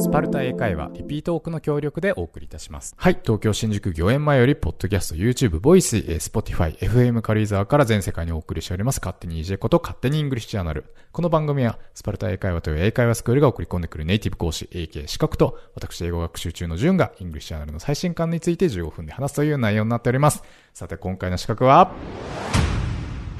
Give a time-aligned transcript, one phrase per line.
[0.00, 2.94] スパルタ英会話、リピートオークの協力でお送りいたします。
[2.96, 10.86] はい、東京新宿御苑前より、ポッドキャスト、YouTube、ボイス、Spotify、FM 軽井沢から全世界にお送りしております、勝手に EJ こと勝手にイングリッシュジャーナル。
[11.12, 20.42] この番組は、スパルタ英会話という英会話スクールが送り込んでくるネイティブ講師、AK 資格と、私英語学習中の順が、イングリッシュジャーナルの最新刊について15分で話すという内容になっております。
[20.72, 21.92] さて、今回の資格は、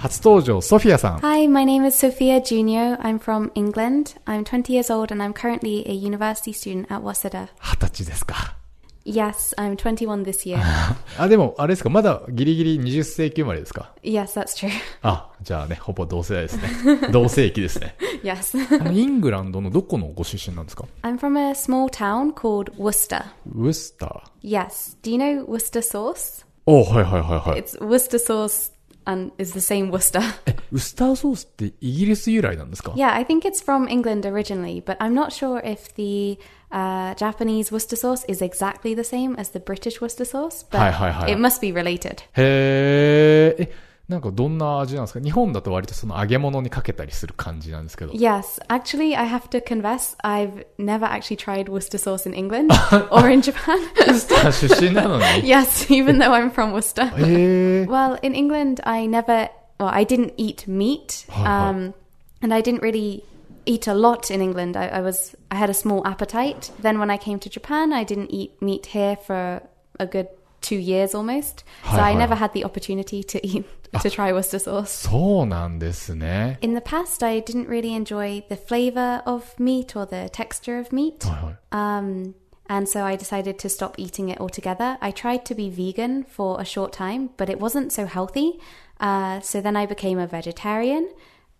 [0.00, 1.18] 初登場、ソフィアさん。
[1.18, 2.98] Hi, my name is Sophia Junior.
[3.00, 4.16] I'm from England.
[4.24, 7.48] I'm 20 years old and I'm currently a university student at Waseda.
[7.60, 8.56] 二十歳ですか。
[9.04, 10.58] Yes, I'm 21 this year.
[11.18, 14.70] あ、でも、あれですか、まだギリギリ20世紀生まれですか yes, that's true.
[15.02, 17.08] あ、じゃあね、ほぼ同世代ですね。
[17.12, 17.94] 同世紀ですね。
[18.22, 18.80] yes.
[18.80, 23.26] あのイングランドのどこのご出身なんですか I'm from a small town called Worcester.
[23.54, 24.48] ウェスター。
[24.48, 24.96] Yes.
[25.02, 26.46] Do you know Worcester sauce?
[26.64, 27.62] おはいはいはいはい。
[27.62, 30.19] It's Worcester sauce and is the same Worcester.
[30.47, 36.39] え、ウスターソースってイギリス由来なんですか yeah, I think it's from England originally, but I'm not sure if the
[36.71, 40.91] uh, Japanese Worcester sauce is exactly the same as the British Worcester sauce, but Hi,
[40.91, 41.27] hi, hi.
[41.31, 42.23] it must be related.
[42.35, 43.63] へー。
[43.63, 43.71] え、
[44.09, 48.13] なんかどんな味なんですか日本だと割とその揚げ物にかけたりする感じなんですけど。
[48.13, 52.71] Yes, actually, I have to confess, I've never actually tried Worcester sauce in England
[53.09, 53.77] or in Japan.
[54.07, 55.23] ウスター出身なのに。
[55.43, 57.07] yes, even though I'm from Worcester.
[57.17, 57.87] へー。
[57.87, 61.69] Well, in England, I never, well, I didn't eat meat, Hi, hi.
[61.71, 61.93] um,
[62.43, 63.23] and I didn't really
[63.65, 64.77] eat a lot in England.
[64.77, 66.69] I, I was, I had a small appetite.
[66.79, 69.63] Then when I came to Japan, I didn't eat meat here for
[69.99, 70.27] a good
[70.61, 71.63] two years almost.
[71.83, 72.19] So Hi, I hi.
[72.19, 73.65] never had the opportunity to eat,
[74.01, 75.07] to try Worcester sauce.
[75.07, 76.57] そうなんですね。
[76.61, 80.89] In the past, I didn't really enjoy the flavor of meat or the texture of
[80.93, 81.27] meat.
[81.27, 81.57] はいはい。
[81.71, 82.33] Um,
[82.67, 84.97] and so I decided to stop eating it altogether.
[84.99, 88.59] I tried to be vegan for a short time, but it wasn't so healthy.
[88.99, 91.09] Uh, so then I became a vegetarian.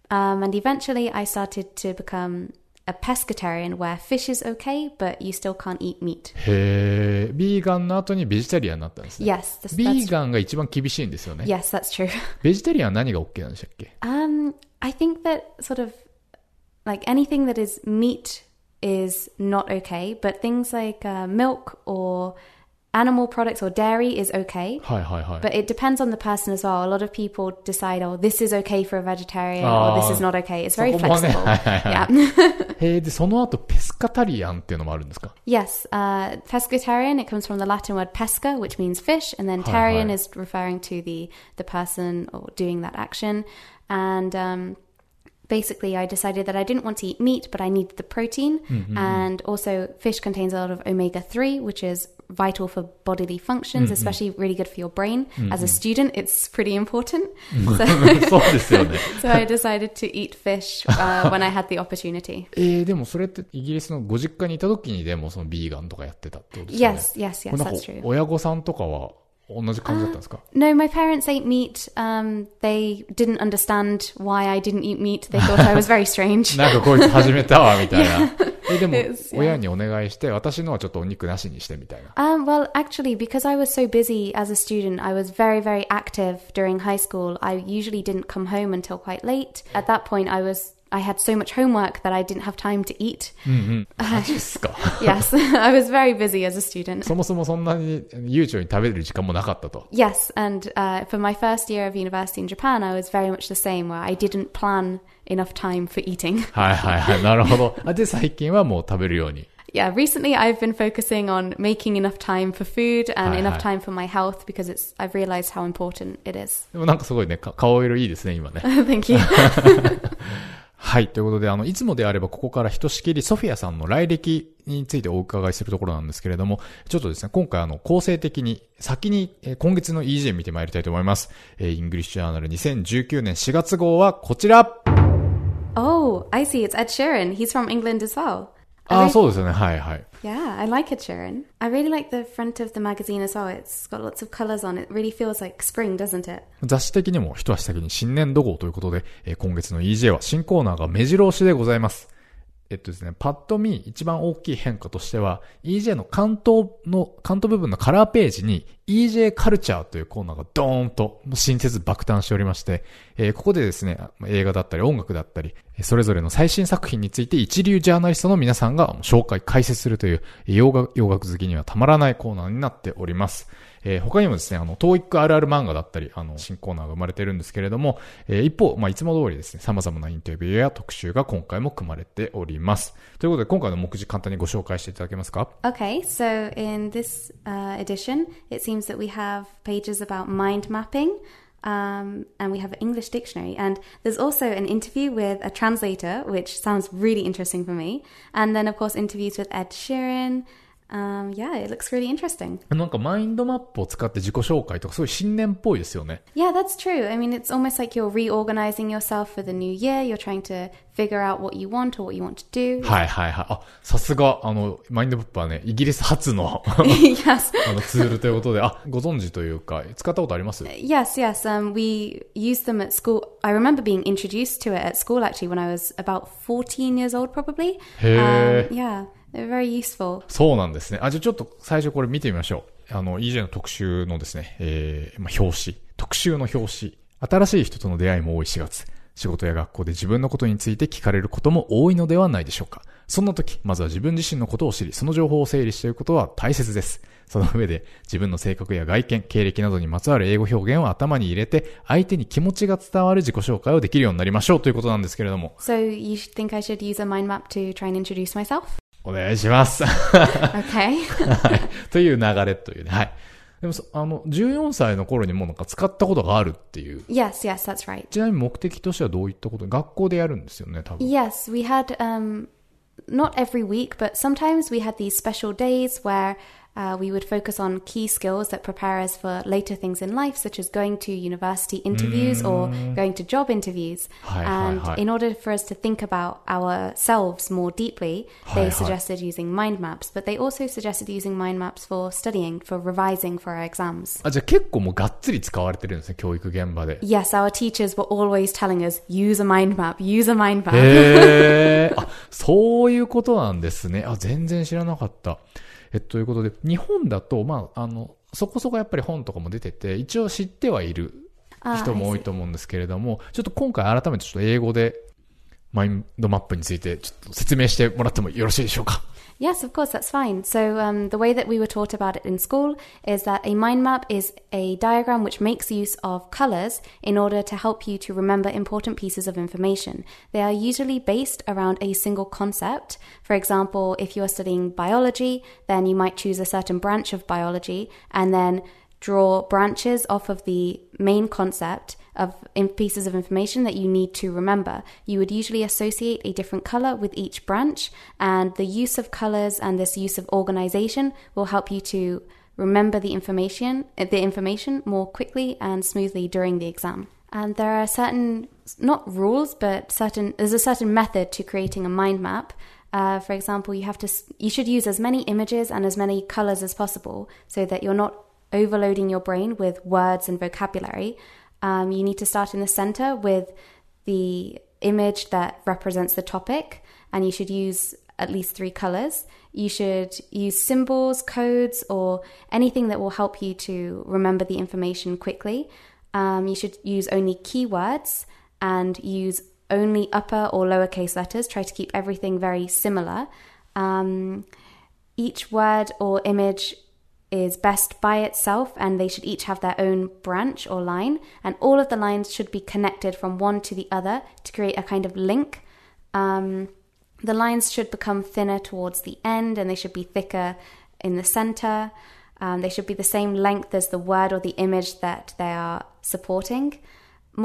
[0.09, 2.53] Um, and eventually I started to become
[2.87, 6.33] a pescatarian where fish is okay, but you still can't eat meat.
[6.47, 9.33] へえ、ビーガンの後にベジタリアンになったんですね。
[9.33, 10.09] Yes, that's, ビー that's,
[11.47, 12.09] Yes, that's true.
[12.43, 12.53] OK
[14.03, 15.93] Um, I think that sort of
[16.85, 18.45] like anything that is meat
[18.83, 22.35] is not okay, but things like uh, milk or
[22.94, 24.80] animal products or dairy is okay.
[24.81, 25.41] はいはいはい。
[25.41, 26.81] But it depends on the person as well.
[26.81, 29.96] A lot of people decide, oh, this is okay for a vegetarian Ah.
[29.97, 30.66] or this is not okay.
[30.66, 31.44] It's very そこもね flexible.
[31.46, 32.75] はいはいはい Yeah.
[32.80, 35.88] へえ、で、その後、ペスカタリアンっていうのもあるんですか yes.
[35.91, 39.72] Uh, pescatarian, it comes from the Latin word pesca, which means fish, and then Hi,
[39.91, 40.13] tarian hi.
[40.13, 43.44] is referring to the the person or doing that action.
[43.90, 44.78] And um,
[45.50, 48.59] basically, I decided that I didn't want to eat meat, but I needed the protein,
[48.96, 53.91] and also fish contains a lot of omega three, which is vital for bodily functions,
[53.91, 55.28] especially really good for your brain.
[55.52, 57.30] As a student, it's pretty important.
[57.78, 57.86] So,
[58.30, 58.97] そう ですよね。
[59.22, 62.47] so I decided to eat fish uh, when I had the opportunity.
[62.56, 66.97] えー、でもそれってイギリスのご実家にいた時にでもそのビーガンとかやってたってことですよね。
[66.97, 68.02] Yes, yes, こ yes, れなん that's か true.
[68.03, 69.12] 親御さんとかは
[69.47, 71.91] 同じ感じだったんですか No, my parents ate meat.
[71.96, 75.30] Um, they didn't understand why I didn't eat meat.
[75.30, 76.58] They thought I was very strange.
[76.58, 78.31] なんかこいつ始めたわ、みたいな。
[78.69, 79.38] え、でも It's- yeah.
[79.38, 82.09] 親にお願いして、私のはちょっとお肉なしにしてみたいな。
[82.16, 85.86] Um, well, actually, because I was so busy as a student, I was very, very
[85.90, 87.38] active during high school.
[87.41, 89.63] I usually didn't come home until quite late.
[89.74, 92.84] At that point, I was I had so much homework that I didn't have time
[92.86, 93.34] to eat.
[93.97, 94.69] マジっすか
[95.02, 97.03] yes, I was very busy as a student.
[97.03, 99.88] そもそもそんなに悠長に食べる時間もなかったと。
[99.91, 103.47] Yes, and uh, for my first year of university in Japan, I was very much
[103.47, 106.40] the same, where I didn't plan enough time for eating.
[106.53, 107.24] はいはいはい。
[107.24, 107.75] なるほど。
[107.84, 109.47] あで、最近はもう食べるように。
[109.75, 113.59] yeah, recently I've been focusing on making enough time for food and Hi, enough hi.
[113.59, 116.68] time for my health because it's I've realized how important it is.
[116.72, 118.62] でもなんかすごいね、か顔色いいですね、今ね。
[118.63, 119.19] Thank you.
[120.83, 121.09] はい。
[121.09, 131.31] ということで、あの、いつもであればここからひとしきりソフィアさんの来歴についてお伺いするところなんですけれども、ちょっとですね、今回あの、構成的に、先に、え今月の EJ 見てまいりたいと思います。
[131.59, 134.75] えイングリッシュジャーナル2019年4月号はこちら
[135.77, 136.65] oh, I see.
[136.65, 137.35] It's Ed Sheeran.
[137.35, 138.49] He's from England as well.
[138.90, 139.52] I ああ、really- そうですよね。
[139.52, 140.04] はいはい。
[140.22, 141.44] Yeah, I like Ed Sheeran.
[141.60, 143.46] I really like the front of the magazine as well.
[143.48, 144.92] It's got lots of colors on it.
[144.92, 146.42] Really feels like spring, doesn't it?
[146.62, 152.08] 雑誌的にも一足先に新年度号ということで、えー今月の EJ は新コーナーが目白押しでございます。
[152.70, 162.84] えっとですね、パッと見一番大きい変化としては、EJ の関東の、関東部分のカラーページに EJ カルチャーというコーナーがドーンと新設爆誕しておりまして、
[163.17, 173.49] えー、ここでですね、映画だったり音楽だったり、それぞれの最新作品について一流ジャーナリストの皆さんが紹介、解説するという洋楽洋楽好きにはたまらないコーナーになっております。
[173.82, 177.99] えー、他にもですね、あの、トーイックあるある漫画だったり、あの、新コーナーが生まれてるんですけれども、
[178.29, 182.94] えー、一方、まあ、いつも通りですね、様々なインタビューや特集が今回も組まれております。
[183.19, 191.11] ということで、今回の目次簡単にご紹介していただけますか Okay, so in this、uh, edition, it seems that we have pages about mind mapping,
[191.62, 193.55] Um, and we have an English dictionary.
[193.56, 198.03] And there's also an interview with a translator, which sounds really interesting for me.
[198.33, 200.44] And then, of course, interviews with Ed Sheeran,
[200.89, 202.60] Um, yeah, it looks really interesting.
[202.69, 206.22] なんかマインドマップを使って自己紹介とかすごい新年っぽいですよね。
[206.36, 207.10] Yeah, that's true.
[207.10, 210.04] I mean, it's almost like you're reorganizing yourself for the new year.
[210.04, 212.83] You're trying to figure out what you want or what you want to do.
[212.83, 213.45] はいはいはい。
[213.50, 217.51] あ、さすが、あの、マインドマップはね、イギリス初の yes.
[217.68, 221.50] あのツールということで、あ、ご存知というか、使ったことあります Yes, yes.
[221.50, 223.22] Um, we used them at school.
[223.42, 227.18] I remember being introduced to it at school actually when I was about 14 years
[227.18, 227.80] old probably.
[227.98, 228.69] へー。
[228.69, 229.06] Um, yeah.
[229.32, 230.23] They're very useful.
[230.29, 230.99] そうなんですね。
[231.03, 232.94] あ、じゃあちょっと最初これ見てみましょう。
[232.94, 235.77] あの、EJ の特集のですね、えー、まあ、表紙。
[235.97, 236.99] 特集の表紙。
[237.21, 238.87] 新しい人との出会いも多い4月。
[239.15, 242.82] 仕事や学校で自分のことについて聞かれることも多いのではないでしょうか。
[243.06, 247.03] そんな時、まずは自分自身のことを知り、その情報を整理していくことは大切です。
[247.26, 255.55] その上で、自分の性格や外見、経歴などにまつわる英語表現を頭に入れて、相手に気持ちが伝わる自己紹介をできるようになりましょうということなんですけれども。
[255.59, 258.80] So, you think I should use a mind map to try and introduce myself?
[259.05, 259.85] お願いします。
[259.85, 261.02] okay.
[261.05, 261.88] はい。
[261.91, 262.91] という流れというね。
[262.91, 263.12] はい。
[263.61, 267.02] でも、あの、14歳の頃にもなんか使ったことがあるっていう。
[267.08, 268.06] Yes, yes, that's right.
[268.08, 271.06] ちなみに目的としてはどういったこと学校でやるんですよね、多分。
[271.06, 272.49] Yes, we had, um,
[273.06, 276.37] not every week, but sometimes we had these special days where
[276.77, 280.36] Uh, we would focus on key skills that prepare us for later things in life,
[280.36, 284.10] such as going to university interviews or going to job interviews.
[284.30, 289.80] and in order for us to think about ourselves more deeply, they suggested using mind
[289.80, 294.19] maps, but they also suggested using mind maps for studying, for revising for our exams.
[294.24, 297.00] あ、じゃあ結構もうがっつり使われてるんですね、教育現場で。
[297.01, 300.75] Yes, our teachers were always telling us, use a mind map, use a mind map.
[300.75, 302.01] へー。
[302.01, 304.04] あ、そういうことなんですね。
[304.06, 305.39] あ、全然知らなかった。
[305.92, 311.14] えっと、いうことで、日本だと、まあ、あの、そこそこやっぱり本とかも出てて、一応知ってはいる
[311.78, 314.94] 人も多いと思うんですけれども、ちょっと今回改めてちょっと英語で
[315.72, 319.02] マインドマップについてちょっと説明してもらってもよろしいでしょうか？
[319.40, 320.44] Yes, of course, that's fine.
[320.44, 322.76] So, um, the way that we were taught about it in school
[323.08, 327.40] is that a mind map is a diagram which makes use of colors in order
[327.44, 330.04] to help you to remember important pieces of information.
[330.32, 332.98] They are usually based around a single concept.
[333.22, 337.26] For example, if you are studying biology, then you might choose a certain branch of
[337.26, 338.60] biology and then
[339.00, 342.35] draw branches off of the main concept of
[342.77, 344.83] pieces of information that you need to remember.
[345.07, 349.59] You would usually associate a different color with each branch, and the use of colors
[349.59, 352.23] and this use of organization will help you to
[352.57, 357.09] remember the information, the information more quickly and smoothly during the exam.
[357.33, 358.49] And there are certain,
[358.79, 362.53] not rules, but certain, there's a certain method to creating a mind map.
[362.93, 364.09] Uh, for example, you have to,
[364.39, 367.95] you should use as many images and as many colors as possible so that you're
[367.95, 371.17] not overloading your brain with words and vocabulary.
[371.62, 373.53] Um, you need to start in the center with
[374.05, 379.27] the image that represents the topic, and you should use at least three colors.
[379.53, 385.17] You should use symbols, codes, or anything that will help you to remember the information
[385.17, 385.69] quickly.
[386.14, 388.26] Um, you should use only keywords
[388.61, 391.47] and use only upper or lowercase letters.
[391.47, 393.29] Try to keep everything very similar.
[393.76, 394.45] Um,
[395.17, 396.75] each word or image
[397.30, 401.54] is best by itself and they should each have their own branch or line and
[401.60, 404.82] all of the lines should be connected from one to the other to create a
[404.82, 405.62] kind of link.
[406.12, 406.68] Um,
[407.22, 410.56] the lines should become thinner towards the end and they should be thicker
[411.00, 411.92] in the center.
[412.40, 415.52] Um, they should be the same length as the word or the image that they
[415.52, 416.78] are supporting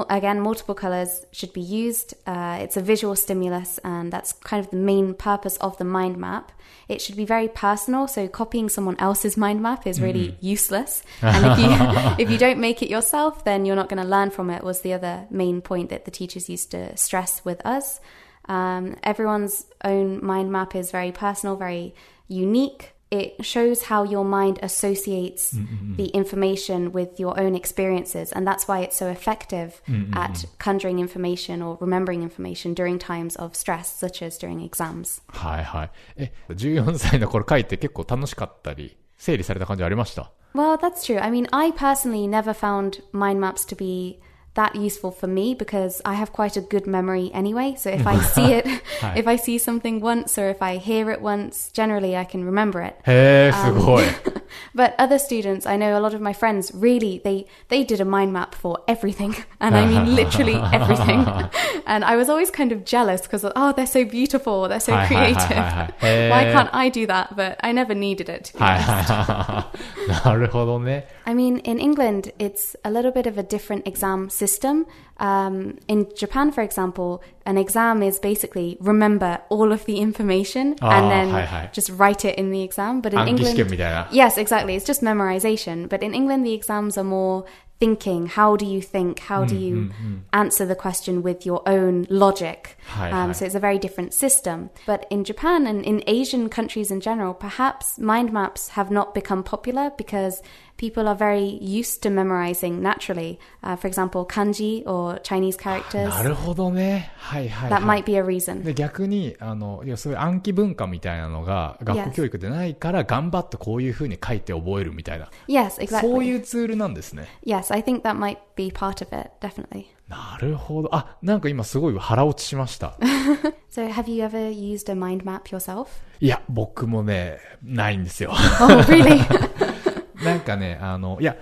[0.09, 2.13] again, multiple colors should be used.
[2.25, 6.17] Uh, it's a visual stimulus, and that's kind of the main purpose of the mind
[6.17, 6.51] map.
[6.87, 10.37] It should be very personal, so copying someone else's mind map is really mm.
[10.41, 11.03] useless.
[11.21, 14.31] And if you if you don't make it yourself, then you're not going to learn
[14.31, 14.63] from it.
[14.63, 17.99] Was the other main point that the teachers used to stress with us.
[18.47, 21.95] Um, everyone's own mind map is very personal, very
[22.27, 25.50] unique it shows how your mind associates
[25.96, 29.82] the information with your own experiences and that's why it's so effective
[30.12, 35.90] at conjuring information or remembering information during times of stress such as during exams はいはい。
[36.16, 44.20] え、14歳の頃書いて結構楽しかったり、整理された感じありました well that's true i mean i personally never found mind maps to be
[44.55, 47.75] that useful for me because I have quite a good memory anyway.
[47.77, 48.65] So if I see it,
[49.15, 52.81] if I see something once or if I hear it once, generally I can remember
[52.81, 52.95] it.
[53.53, 53.75] Um,
[54.75, 58.05] but other students, I know a lot of my friends really they they did a
[58.05, 61.25] mind map for everything, and I mean literally everything.
[61.85, 65.57] and I was always kind of jealous because oh they're so beautiful, they're so creative.
[66.31, 67.35] Why can't I do that?
[67.35, 68.45] But I never needed it.
[68.45, 69.09] To be honest.
[71.25, 74.85] I mean, in England, it's a little bit of a different exam system system.
[75.17, 80.89] Um, in Japan, for example, an exam is basically remember all of the information oh,
[80.89, 81.69] and ah, then hi, hi.
[81.71, 83.01] just write it in the exam.
[83.01, 83.57] But in um, England,
[84.11, 85.87] yes, exactly, it's just memorization.
[85.87, 87.45] But in England, the exams are more
[87.79, 88.27] thinking.
[88.27, 89.19] How do you think?
[89.19, 92.77] How do mm, you mm, mm, answer the question with your own logic?
[92.87, 94.69] Hi, um, so it's a very different system.
[94.85, 99.43] But in Japan and in Asian countries in general, perhaps mind maps have not become
[99.43, 100.41] popular because
[100.77, 103.39] people are very used to memorizing naturally.
[103.63, 106.09] Uh, for example, kanji or Chinese characters.
[106.09, 107.11] なるほどね。
[107.17, 108.01] はいはい、That はい。
[108.01, 108.63] might be a reason.
[108.63, 116.01] で逆にあのいやそういう暗記文化みたいなのが学校.教育でないから頑張ってこういうふうに書いて覚えるみたいな、Yes, exactly.
[116.01, 119.85] そういうツールなんですね Yes, I think that might be part of it, definitely.
[120.07, 122.95] なるほどあなんか今すごい腹落ちしました
[123.71, 125.87] So, have you ever used a mind map yourself?
[126.19, 129.19] いや僕もねないんですよ Oh, really?
[130.25, 131.35] なんかねあのいや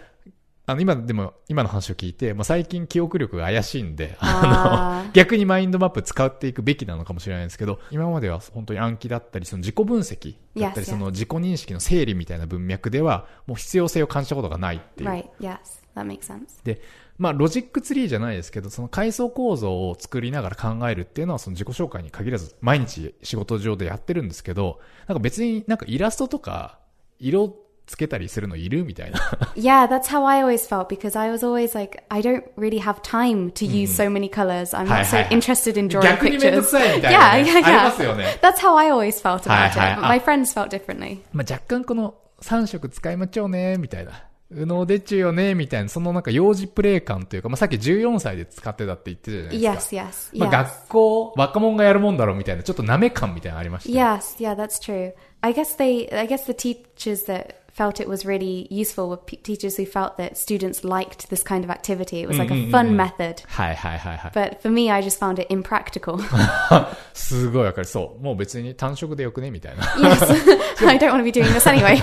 [0.66, 15.10] あの今でも今の話を聞いて、まあ、最近記憶力が怪しいんでああの逆にマインドマップ使っていくべきなのかもしれないんですけど今までは本当に暗記だったりその自己分析だったりその自己認識の整理みたいな文脈ではもう必要性を感じたことがないっていう。
[15.10, 15.58] Right, yes,
[15.96, 16.64] that makes sense.
[16.64, 16.82] で、
[17.18, 26.80] まあ、ロジックツリーじゃないですけど、その階層構造を作りながら考えるっていうのは、その自己紹介に限らず、毎日仕事上でやってるんですけど、なんか別になんかイラストとか、
[27.20, 29.20] 色つけたりするのいるみたいな。
[29.56, 33.52] Yeah, that's how I always felt because I was always like, I don't really have time
[33.52, 34.74] to use so many colors.
[34.74, 36.72] I'm not so interested in drawing 逆にめんどく pictures.
[36.72, 38.18] さいみたいな Yeah, ね yeah, ありますよ yeah.
[38.18, 38.40] ね。
[38.42, 39.80] That's how I always felt about it.
[39.80, 41.20] But my friends felt differently.
[41.34, 44.12] まあ、若干この3色使いまちょうね、みたいな。
[44.50, 49.96] 右脳でちゅよね、みたいな、そのなんか幼児プレイ感というか、まあ、さっき14歳で使ってたって言ってたじゃないですか。
[49.96, 50.52] Yes, yes, まあ、yes.
[50.52, 54.00] 学校、若者がやるもんだろうみたいな、ちょっと舐め感みたいなのありました。
[54.00, 55.14] Yes, yeah, that's true.
[55.42, 59.37] I guess they, I guess the teachers that felt it was really useful were p-
[59.37, 62.23] teachers who felt that students liked this kind of activity.
[62.23, 63.45] It was like a fun method.
[63.47, 64.31] はいはいはいはい。
[64.33, 66.19] But for me, I just found it impractical.
[67.15, 67.87] すごいわかる。
[67.87, 68.23] そう。
[68.23, 69.85] もう別に単色でよくねみたいな。
[69.85, 71.97] yes, I don't want to be doing this anyway.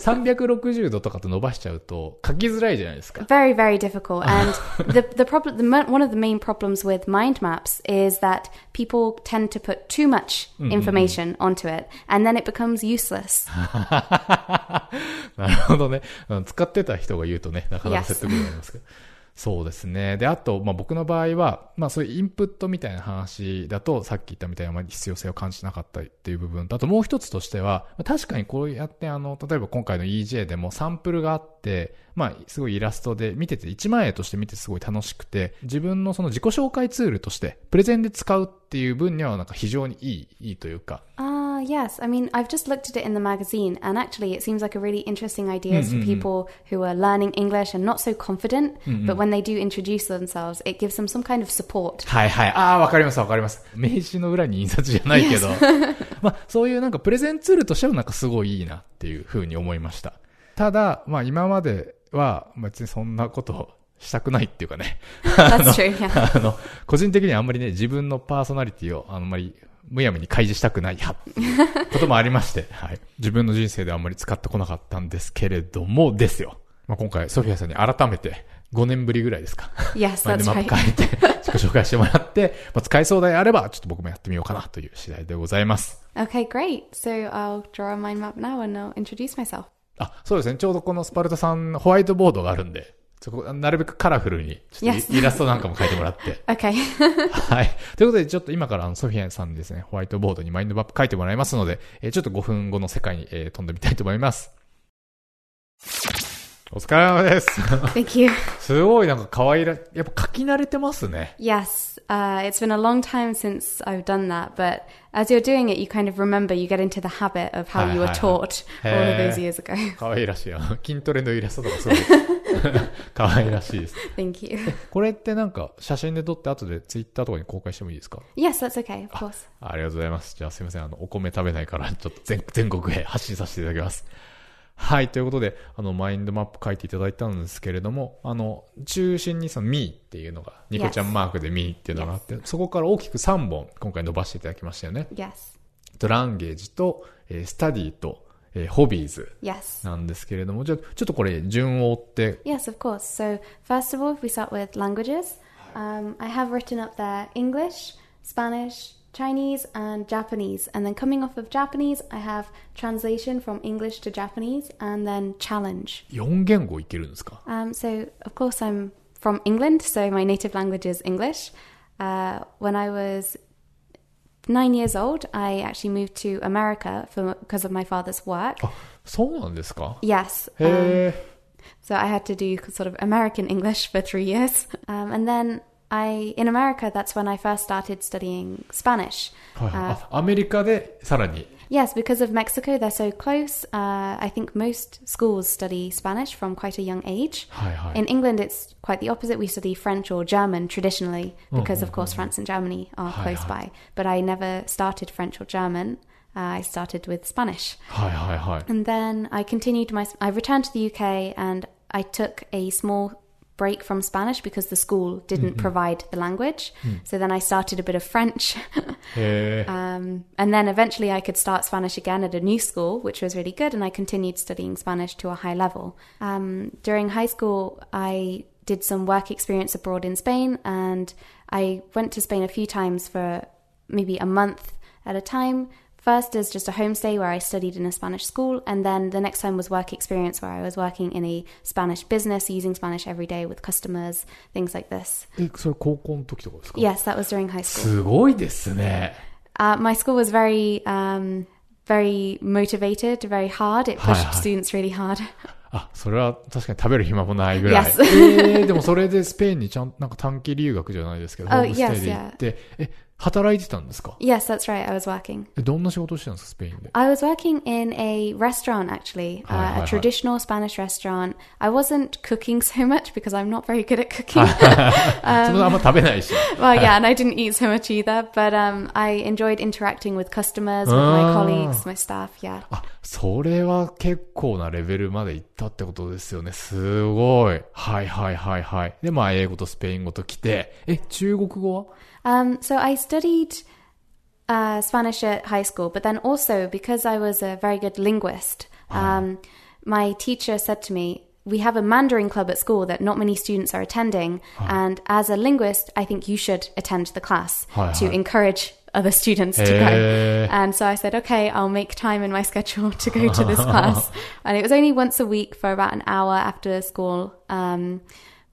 [0.00, 3.22] 360度とかと伸ばしちゃうと書きづらいじゃないですか。
[3.22, 4.52] very very difficult and
[4.92, 8.50] the the problem the, mo- one of the main problems with mind maps is that
[8.72, 13.46] people tend to put too much information onto it and then it becomes useless
[15.37, 16.01] なるほどね。
[16.29, 18.83] うん使ってた人が言うとね、なかなか.説得力ありますけど。
[19.35, 20.15] そうですね。
[20.15, 41.03] で、あと、まあ、僕の場合は、まあ、そういうインプットみたいな話だと、さっき言ったみたいなあまり必要性を感じなかったっていう部分と、あともう一つとしては、まあ確かにこうやって、あの、例えば今回の EJ でもサンプルがあって、まあ、すごいイラストで見てて、一枚絵として見てすごい楽しくて、自分のその自己紹介ツールとして、プレゼンで使うっていう分には、なんか非常にいい、いいというか、
[41.55, 44.61] ah yes i mean i've just looked at it in the magazine and actually it seems
[44.61, 48.75] like a really interesting idea for people who are learning english and not so confident
[49.05, 52.49] but when they do introduce themselves it gives them some kind of support はいはい。
[52.49, 53.65] ああ、わかりますわかります。
[53.75, 55.49] 名刺の裏に印刷じゃないけど。
[56.21, 60.13] まあ、そういうなんかプレゼンツールとしてはなんかすごいいいなっていうふうに思いました。
[60.55, 63.69] ただ、まあ今までは別にそんなことを
[63.99, 64.99] したくないっていうかね。
[65.37, 65.59] あ
[66.39, 69.53] の、個人的にはあんまりね、自分のパーソナリティをあんまり
[69.89, 72.99] むやみに開示したくない派っていうこともありまして、はい。
[73.19, 76.59] 自分の人生であんまり使ってこなかったんですけれどもですよ。
[76.87, 79.71] まあ今回、ソフィアさんに改めて5年ぶりぐらいですか。
[79.95, 86.01] yes マイン that's ドマッ right プ書いて、 自己紹介してもらって、まあ、使えそうであれば、ちょっと僕もやってみようかなという次第でございます。
[86.15, 89.65] okay great so i'll draw a mind map now and i'll introduce myself
[89.97, 90.55] あ、そうですね。
[90.55, 96.43] ちょうどこのスパルタさん、ホワイトボードがあるんで、そこ、なるべくカラフルに、ちょっと.イイラストなんかも書いてもらって。
[96.45, 97.75] はい。
[97.97, 104.51] ということで、ちょっと今からあのソフィアさんにですね、ホワイトボードにマインドマップ書いてもらいますので、えーちょっと5分後の世界に、えー飛んでみたいと思います。
[106.71, 107.61] お疲れ様です。
[107.61, 108.29] thank you
[108.59, 111.35] すごいなんか可愛ら、やっぱ書き慣れてますね。
[111.39, 114.81] Yes, uh, it's been a long time since I've done that, but
[115.15, 117.91] as you're doing it, you kind of remember, you get into the habit of how
[117.91, 119.75] you were taught all of those years ago.
[119.97, 120.53] かわいらしい。
[120.85, 121.97] 筋トレのイラストとかすごい。
[123.13, 123.95] かわいらしいです。
[124.17, 124.59] Thank you.
[124.91, 129.47] これってなんか写真で撮って後でツイッターとかに公開してもいいですか Yes, that's okay, of course.
[129.61, 130.35] ありがとうございます。
[130.37, 130.83] じゃあすいません。
[130.83, 134.05] あの、お米食べないから、ちょっと全全国へ発信させていただきます。
[134.77, 135.09] はい。
[135.09, 145.07] ということで、あの、マインドマップ書いていただいたんですけれども、あの、中心にその、ミーっていうのが、ニコちゃんマークでミーっていうのがあって、そこから大きく3本、今回伸ばしていただきましたよね。
[145.13, 145.57] Yes.
[145.97, 149.85] とランゲージと、えースタディと、えーホビーズ Yes.
[149.87, 152.97] なんですけれども、じゃあ、ちょっとこれ、順を追って、Yes, of course.
[152.99, 155.39] So, first of all, if we start with languages,
[155.73, 160.68] um, I have written up there English, Spanish, Chinese, and Japanese.
[160.72, 165.34] And then coming off of Japanese, I have translation from English to Japanese and then
[165.38, 166.04] challenge.
[166.12, 171.52] 4言語いけるんですか Um, so, of course, I'm from England, so my native language is English.
[171.98, 173.36] Uh, when I was
[174.48, 178.58] nine years old, I actually moved to America for, because of my father's work.
[178.64, 178.72] あ、
[179.04, 180.50] そうなんですか Yes.
[180.58, 181.30] へ um, え。
[181.82, 184.66] so I had to do sort of American English for three years.
[184.86, 185.60] Um, and then
[185.92, 189.32] I, in America, that's when I first started studying Spanish.
[189.56, 193.64] はいはいあアメリカでさらに Yes, because of Mexico, they're so close.
[193.72, 197.46] Uh, I think most schools study Spanish from quite a young age.
[197.50, 199.38] はいはい In England, it's quite the opposite.
[199.38, 203.44] We study French or German traditionally because, of course, France and Germany are Hi, close
[203.46, 203.70] hi.
[203.70, 203.70] by.
[203.94, 205.98] But I never started French or German.
[206.34, 207.78] Uh, I started with Spanish.
[207.88, 210.06] はいはいはい And then I continued my.
[210.18, 213.12] I returned to the UK and I took a small
[213.57, 216.73] break from Spanish because the school didn't provide the language.
[217.03, 218.55] So then I started a bit of French.
[219.15, 223.21] へえ um, and then eventually I could start Spanish again at a new school, which
[223.21, 223.73] was really good.
[223.73, 225.97] And I continued studying Spanish to a high level.
[226.19, 231.13] Um, during high school, I did some work experience abroad in Spain and
[231.51, 233.45] I went to Spain a few times for
[233.87, 234.73] maybe a month
[235.05, 235.69] at a time
[236.04, 239.20] First as just a homestay where I studied in a Spanish school, and then the
[239.20, 243.06] next time was work experience where I was working in a Spanish business, using Spanish
[243.06, 245.28] every day with customers, things like this.
[245.38, 247.82] えそれ高校の時とかですか Yes, that was during high school.
[247.84, 249.14] すごいですね
[249.58, 251.44] Uh, my school was very, um,
[251.86, 253.90] very motivated, very hard.
[253.90, 254.40] It Hi, pushed hi.
[254.40, 255.18] students really hard.
[255.72, 258.02] あそれは確かに食べる暇もないぐらい Yes.
[258.02, 264.87] え ー、でもそれでスペインにちゃんなんか短期留学じゃないですけど、 Oh, ホームステイで行って、え 働いてたんですか yes, that's right.
[264.89, 265.45] I was working.
[265.57, 271.35] えどんな仕事をしてたんですかスペインで I was working in a restaurant actually, uh, a traditional Spanish restaurant.
[271.59, 274.45] I wasn't cooking so much because I'm not very good at cooking.
[275.47, 278.27] そのあんま食べないし well, yeah, and I didn't eat so much either.
[278.33, 281.33] But um, I enjoyed interacting with customers, with my Ah.
[281.33, 282.31] colleagues, my staff.
[282.41, 282.63] Yeah.
[282.69, 291.85] あそれは結構なレベルまで行ったってことですよねすごいはいはいはいはいでまあ英語とスペイン語と来てえ中国語は
[292.25, 293.55] Um, so I studied
[294.49, 298.67] uh, Spanish at high school, but then also because I was a very good linguist,
[298.89, 299.39] um,
[299.85, 303.35] my teacher said to me, "We have a Mandarin club at school that not many
[303.35, 307.93] students are attending, and as a linguist, I think you should attend the class Hi,
[307.93, 308.13] to hi.
[308.13, 310.47] encourage." Other students to go.
[310.49, 313.59] And so I said, okay, I'll make time in my schedule to go to this
[313.71, 314.09] class.
[314.45, 317.35] And it was only once a week for about an hour after school.
[317.49, 317.99] Um,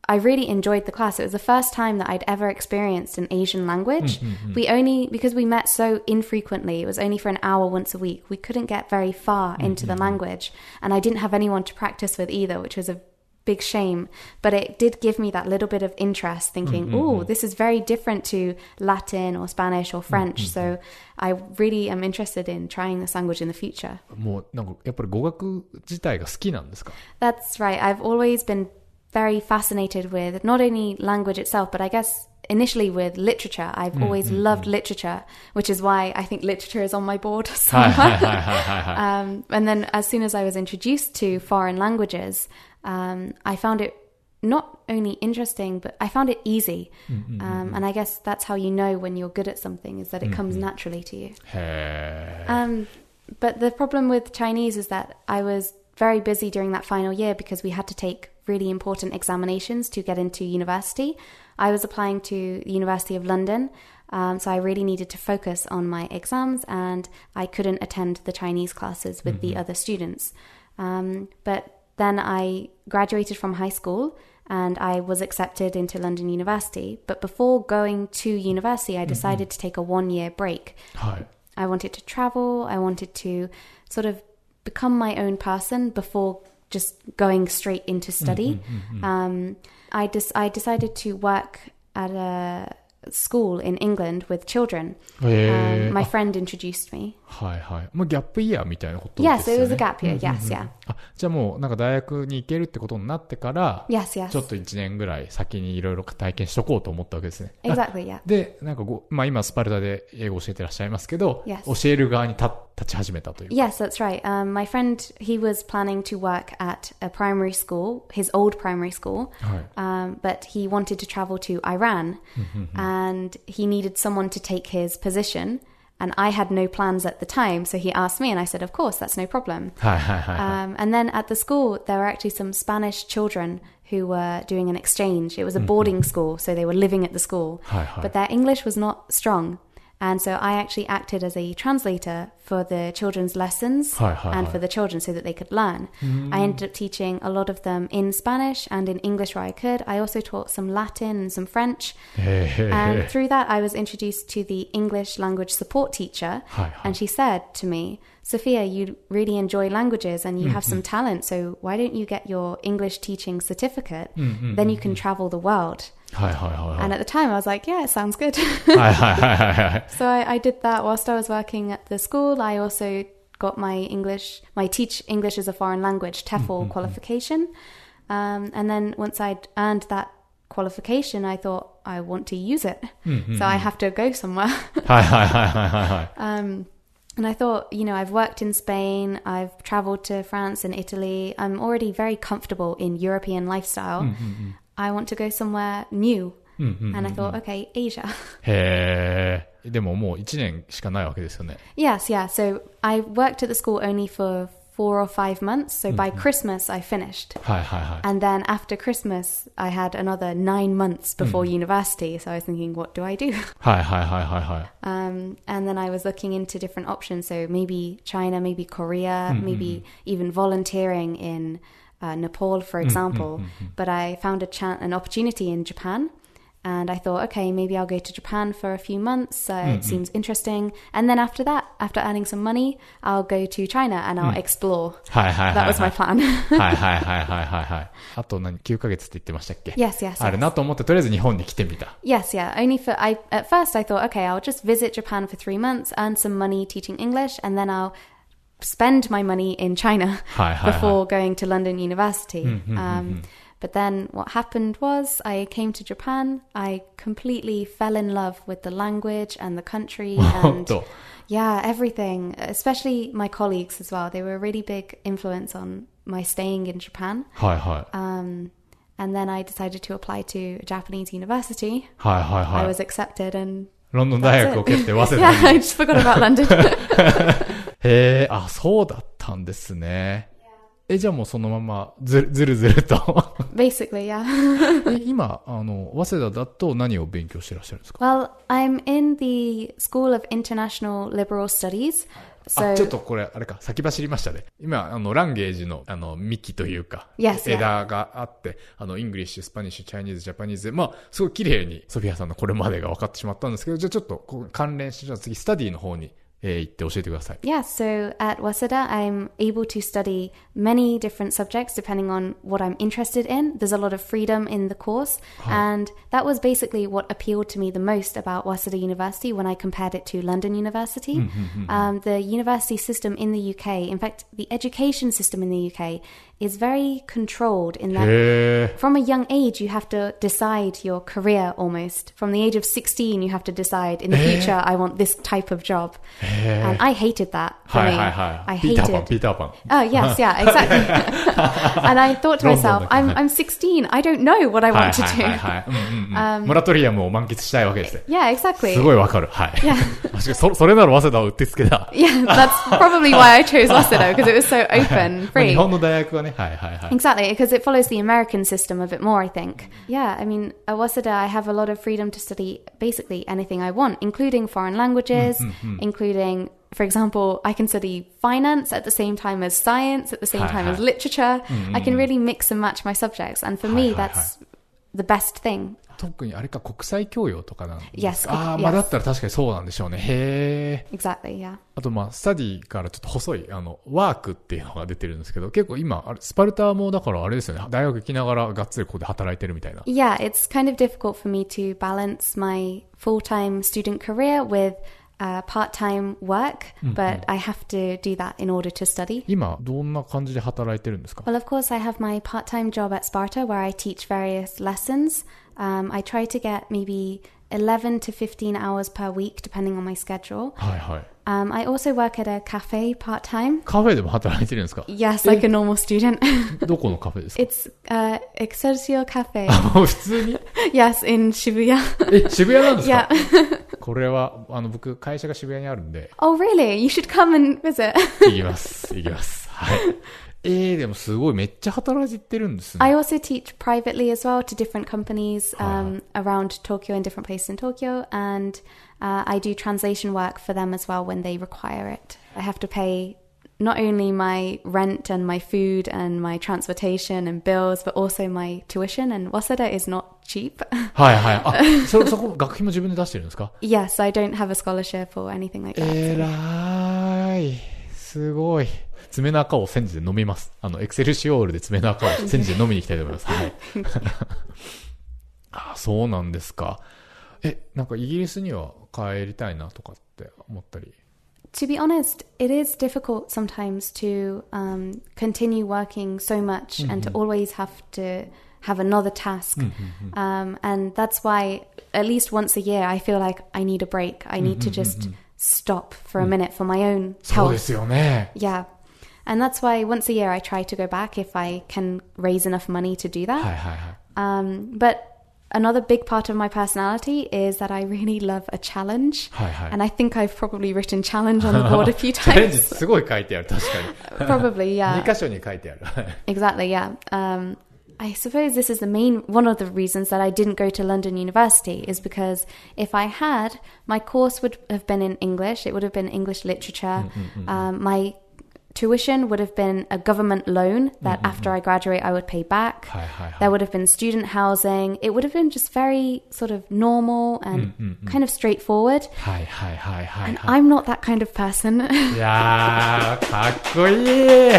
[0.09, 1.21] I really enjoyed the class.
[1.21, 4.19] It was the first time that I'd ever experienced an Asian language.
[4.19, 4.55] Mm-hmm.
[4.55, 7.99] We only, because we met so infrequently, it was only for an hour once a
[7.99, 9.95] week, we couldn't get very far mm, into mm-hmm.
[9.95, 10.53] the language.
[10.81, 13.01] And I didn't have anyone to practice with either, which was a
[13.45, 14.09] big shame.
[14.41, 16.97] But it did give me that little bit of interest, thinking, mm-hmm.
[16.97, 20.49] oh, this is very different to Latin or Spanish or French.
[20.49, 20.79] So
[21.17, 24.01] I really am interested in trying this language in the future.
[27.21, 27.81] That's right.
[27.81, 28.69] I've always been
[29.13, 33.71] very fascinated with not only language itself, but I guess initially with literature.
[33.75, 34.73] I've mm, always mm, loved mm.
[34.73, 38.95] literature, which is why I think literature is on my board somewhere.
[38.97, 42.49] um, and then as soon as I was introduced to foreign languages,
[42.85, 43.97] um, I found it
[44.43, 46.91] not only interesting, but I found it easy.
[47.41, 50.25] Um, and I guess that's how you know when you're good at something is that
[50.25, 51.35] it comes naturally to you.
[52.49, 52.89] Um,
[53.39, 57.37] but the problem with Chinese is that I was very busy during that final year
[57.37, 61.17] because we had to take really important examinations to get into university.
[61.59, 63.71] I was applying to the University of London,
[64.11, 68.33] um, so I really needed to focus on my exams, and I couldn't attend the
[68.33, 70.33] Chinese classes with the other students.
[70.79, 76.99] Um, but then I graduated from high school and I was accepted into London University.
[77.07, 80.75] But before going to university, I decided to take a one year break.
[80.95, 82.67] はい I wanted to travel.
[82.67, 83.51] I wanted to
[83.89, 84.23] sort of
[84.65, 86.41] become my own person before
[86.73, 88.59] just going straight into study.
[89.03, 89.57] Um,
[89.91, 91.59] I des- I decided to work
[91.95, 92.77] at a
[93.11, 94.95] school in England with children.
[95.23, 97.17] へ Um, ー my あ friend introduced me.
[97.25, 97.89] はいはい。
[97.93, 99.65] まあ、ギャップイヤーみたいなことですよ Yes, ね。
[99.67, 100.19] it was a gap year.
[100.21, 100.69] Yes, yeah.
[100.87, 104.29] あ、じゃあもうなんか大学に行けるってことになってから、Yes, yes.
[104.31, 107.53] ちょっと1年ぐらい先にいろいろ体験しとこうと思ったわけですね。
[107.65, 108.21] あ Exactly, yeah.
[108.25, 111.65] で、なんかご、まあ今スパルタで英語を教えてらっしゃいますけど、Yes.
[111.83, 112.45] 教える側に立
[112.78, 113.50] 立ち始めたという。
[113.50, 114.22] Yes, that's right.
[114.24, 118.92] Um, my friend, he was planning to work at a primary school, his old primary
[118.92, 119.66] school, はい。
[119.76, 122.20] um, but he wanted to travel to Iran
[122.76, 125.60] and he needed someone to take his position.
[126.00, 128.62] And I had no plans at the time, so he asked me, and I said,
[128.62, 129.72] Of course, that's no problem.
[129.80, 130.68] はいはいはいはい。
[130.68, 134.70] Um, and then at the school, there were actually some Spanish children who were doing
[134.70, 135.40] an exchange.
[135.40, 137.62] It was a boarding school, so they were living at the school.
[137.66, 138.02] Hi, hi.
[138.04, 139.58] But their English was not strong.
[140.03, 144.49] And so I actually acted as a translator for the children's lessons hi, hi, and
[144.49, 144.53] hi.
[144.53, 145.89] for the children so that they could learn.
[146.01, 146.35] Mm.
[146.35, 149.53] I ended up teaching a lot of them in Spanish and in English where I
[149.53, 149.85] could.
[149.87, 151.95] I also taught some Latin and some French.
[152.17, 156.43] and through that, I was introduced to the English language support teacher.
[156.83, 160.55] And she said to me, Sophia, you really enjoy languages and you mm-hmm.
[160.55, 160.97] have some mm-hmm.
[160.97, 161.25] talent.
[161.25, 164.11] So why don't you get your English teaching certificate?
[164.17, 164.57] Mm-hmm.
[164.57, 165.03] Then you can mm-hmm.
[165.03, 165.91] travel the world.
[166.14, 168.34] はいはいはいはい And at the time, I was like, yeah, it sounds good.
[168.78, 169.86] はいはいはいはいはい。
[169.90, 172.42] so I, I did that whilst I was working at the school.
[172.42, 173.06] I also
[173.40, 177.48] got my English, my Teach English as a Foreign Language TEFL qualification.
[178.10, 180.08] Um, and then once I'd earned that
[180.50, 182.82] qualification, I thought, I want to use it.
[183.38, 184.48] So I have to go somewhere.
[184.86, 186.10] はいはいはいはいはいはい。
[186.18, 186.66] Um,
[187.18, 191.34] and I thought, you know, I've worked in Spain, I've traveled to France and Italy.
[191.38, 194.04] I'm already very comfortable in European lifestyle.
[194.82, 196.34] I want to go somewhere new.
[196.60, 198.04] And I thought, okay, Asia.
[198.42, 199.70] へえ。
[199.70, 201.58] でももう1年しかないわけですよね。
[201.76, 202.26] yes, yeah.
[202.28, 205.74] So I worked at the school only for four or five months.
[205.74, 207.40] So by Christmas, I finished.
[207.42, 208.08] はいはいはい。
[208.08, 212.18] And then after Christmas, I had another nine months before university.
[212.18, 213.34] So I was thinking, what do I do?
[213.60, 214.88] はいはいはいはいはい。
[214.88, 217.28] Um, and then I was looking into different options.
[217.28, 221.60] So maybe China, maybe Korea, maybe even volunteering in
[222.02, 223.42] uh, Nepal, for example.
[223.76, 226.10] But I found a chan an opportunity in Japan.
[226.66, 229.50] And I thought, okay, maybe I'll go to Japan for a few months.
[229.50, 230.74] Uh, It seems interesting.
[230.92, 234.96] And then after that, after earning some money, I'll go to China and I'll explore.
[235.08, 235.66] はいはいはい、はい。
[235.66, 236.20] That was my plan.
[236.58, 237.92] はいはいはいはいはいはい。
[238.18, 240.42] あと何 ?9 ヶ月って言ってましたっけ yes, yes, ある yes.
[240.42, 241.96] なと思って、とりあえず日本に来てみた。
[242.04, 242.54] Yes, yeah.
[242.56, 245.94] Only for I at first I thought, okay, I'll just visit Japan for three months,
[245.98, 247.94] earn some money teaching English, and then I'll
[248.62, 252.44] spend my money in China Hi, hi, before going to London University.
[252.76, 253.22] um,
[253.60, 256.42] But then what happened was I came to Japan.
[256.54, 260.84] I completely fell in love with the language and the country 本 and 当
[261.28, 262.36] yeah, everything.
[262.38, 264.10] Especially my colleagues as well.
[264.12, 267.26] They were a really big influence on my staying in Japan.
[267.34, 267.98] はいはい。
[267.98, 268.52] Um,
[269.00, 271.86] and then I decided to apply to a Japanese university.
[271.98, 272.68] はいはい I はい。
[272.68, 275.60] was accepted and ロンドン大学を蹴って早稲 yeah, 田 I に。
[275.62, 276.46] just forgot about London.
[277.85, 280.31] へえ、あ、そうだったんですね。
[280.89, 282.97] え、じゃあもうそのままずずるずると。
[283.55, 284.23] Basically, yeah.
[284.91, 292.09] え今、あの、早稲田だと何を勉強してらっしゃるんですか？Well, I'm in the School of International Liberal Studies.
[292.57, 294.45] あ、ちょっとこれ、あれか、先走りましたね。
[294.61, 297.51] 今、あの、ランゲージの、あの、幹というか、Yes.
[297.51, 306.13] 枝があって、あの、イングリッシュ、スパニッシュ、チャイニーズ、ジャパニーズで、まあ、すごい綺麗に、ソフィアさんのこれまでが分かってしまったんですけど、じゃあちょっと、関連して、じゃあ次、スタディの方に、
[306.44, 307.40] えー行って教えてください。
[307.42, 312.76] Yeah, so at Waseda, I'm able to study many different subjects depending on what I'm
[312.78, 313.58] interested in.
[313.58, 317.60] There's a lot of freedom in the course, and that was basically what appealed to
[317.60, 321.28] me the most about Waseda University when I compared it to London University.
[321.70, 326.02] Um, the university system in the UK, in fact, the education system in the UK,
[326.43, 328.67] is very controlled in that yeah.
[328.77, 332.13] from a young age you have to decide your career almost.
[332.17, 335.15] From the age of 16 you have to decide in the future I want this
[335.17, 335.97] type of job.
[336.21, 337.57] And I hated that.
[337.67, 338.45] Hi, hi.
[338.47, 338.91] I hated.
[339.71, 340.83] Oh yes, yeah, exactly.
[341.89, 343.87] and I thought to myself, I'm I'm 16.
[343.87, 345.09] I don't know what I want to do.
[345.09, 346.17] Mm, mm, mm.
[346.17, 346.47] um,
[348.07, 348.31] yeah.
[348.31, 348.75] exactly.
[351.95, 352.25] yeah.
[352.27, 355.51] that's probably why I chose 早稲田 because it was so open, free.
[355.51, 356.89] 日本の大学はね Hi, hi, hi.
[356.91, 359.71] Exactly, because it follows the American system a bit more, I think.
[359.87, 363.63] Yeah, I mean, at Waseda, I have a lot of freedom to study basically anything
[363.63, 365.79] I want, including foreign languages, mm-hmm, hmm.
[365.81, 370.27] including for example, I can study finance at the same time as science, at the
[370.27, 370.73] same hi, time hi.
[370.73, 371.43] as literature.
[371.47, 371.77] Mm.
[371.77, 371.97] I can mm-hmm.
[371.97, 373.43] really mix and match my subjects.
[373.43, 374.39] And for hi, me, that's
[374.95, 379.99] the best thing 特にあれか国際教養とかなんですか Yes, ああ.まあだったら確かにそうなんでしょうね。
[379.99, 380.97] へえ。
[380.97, 381.59] Exactly, yeah.
[381.75, 389.83] あとまあ、スタディからちょっと細い、あの、ワークっていうのが出てるんですけど、結構今、あれスパルタもだからあれですよね、大学行きながらがっつりここで働いてるみたいな。
[389.83, 394.75] Yeah, it's kind of difficult for me to balance my full time student career with
[395.19, 399.25] uh, part time work, but I have to do that in order to study.
[399.29, 404.09] 今、どんな感じで働いてるんですか Well, of course, I have my part time job at Sparta where I teach
[404.09, 405.25] various lessons.
[405.58, 407.22] Um, I try to get maybe
[407.52, 410.54] 11 to 15 hours per week, depending on my schedule.
[410.56, 411.08] はいはい。
[411.28, 413.62] Um, I also work at a cafe part time.
[413.64, 416.20] カフェでも働いてるんですか Yes, like a normal student.
[416.66, 419.48] どこのカフェですか it's uh, Excelsior Cafe.
[419.74, 420.40] もう普通に
[420.74, 421.78] yes, in Shibuya.
[422.14, 423.78] え、渋谷なんですか yeah.
[423.80, 426.76] これは、あの、僕、会社が渋谷にあるんで、 oh, really?
[426.78, 427.94] You should come and visit.
[428.22, 428.96] 行きます。
[428.96, 429.50] 行きます。
[429.50, 429.80] はい。
[430.44, 432.84] えー、でもすごい、めっちゃ働いてるんですね。
[432.84, 437.50] I also teach privately as well to different companies um, around Tokyo and different places
[437.50, 438.62] in Tokyo, and
[439.02, 442.18] uh, I do translation work for them as well when they require it.
[442.36, 443.18] I have to pay
[443.60, 448.64] not only my rent and my food and my transportation and bills, but also my
[448.68, 449.12] tuition.
[449.12, 450.62] And Waseda is not cheap.
[450.94, 451.84] はいはい。
[451.84, 455.88] あ、そ、そこ、学費も自分で出してるんですか yes, I don't have a scholarship or anything like that.
[455.92, 457.58] えらーい。
[457.96, 458.68] すごい。
[459.13, 460.53] 爪の赤を煎じで飲みます。
[460.61, 463.27] あの、エクセルシオールで爪の赤を煎じで飲みに行きたいと思います。
[463.27, 463.53] はい。
[465.53, 466.81] あ、そうなんですか。
[467.43, 470.93] え、なんかイギリスには帰りたいなとかって思ったり。
[471.53, 477.53] To be honest, it is difficult sometimes to um, continue working so much and to always
[477.53, 478.27] have to
[478.63, 479.59] have another task.
[480.15, 483.87] Um, and that's why, at least once a year, I feel like I need a
[483.87, 484.25] break.
[484.29, 487.59] I need to just stop for a minute for my own そうで health.
[487.59, 488.33] すよね。
[488.35, 488.65] Yeah.
[489.26, 492.46] And that's why once a year I try to go back if I can raise
[492.46, 493.44] enough money to do that.
[493.44, 493.98] はいはいはい。
[494.16, 494.98] Um, but
[495.52, 499.30] another big part of my personality is that I really love a challenge.
[499.32, 499.72] はいはい。
[499.72, 502.76] And I think I've probably written challenge on the board a few チャレンジ times.
[502.76, 504.28] すごい書いてある、確か に。
[504.28, 505.14] probably, 2 yeah.
[505.14, 505.80] 箇所に書いてある。
[505.84, 506.96] はい Exactly, yeah.
[507.12, 507.58] Um,
[508.00, 510.84] I suppose this is the main one of the reasons that I didn't go to
[510.84, 512.46] London University is because
[512.76, 515.66] if I had, my course would have been in English.
[515.66, 517.06] It would have been English literature.
[517.48, 518.14] Um, my
[518.74, 522.86] tuition would have been a government loan that after I graduate I would pay back.
[522.88, 523.40] はいはいはい。
[523.40, 524.98] There would have been student housing.
[525.02, 527.74] It would have been just very sort of normal and
[528.06, 529.10] kind of straightforward.
[529.16, 530.62] はいはいはいはい And はい。
[530.62, 531.84] I'm not that kind of person.
[532.16, 534.52] いやー、かっこいい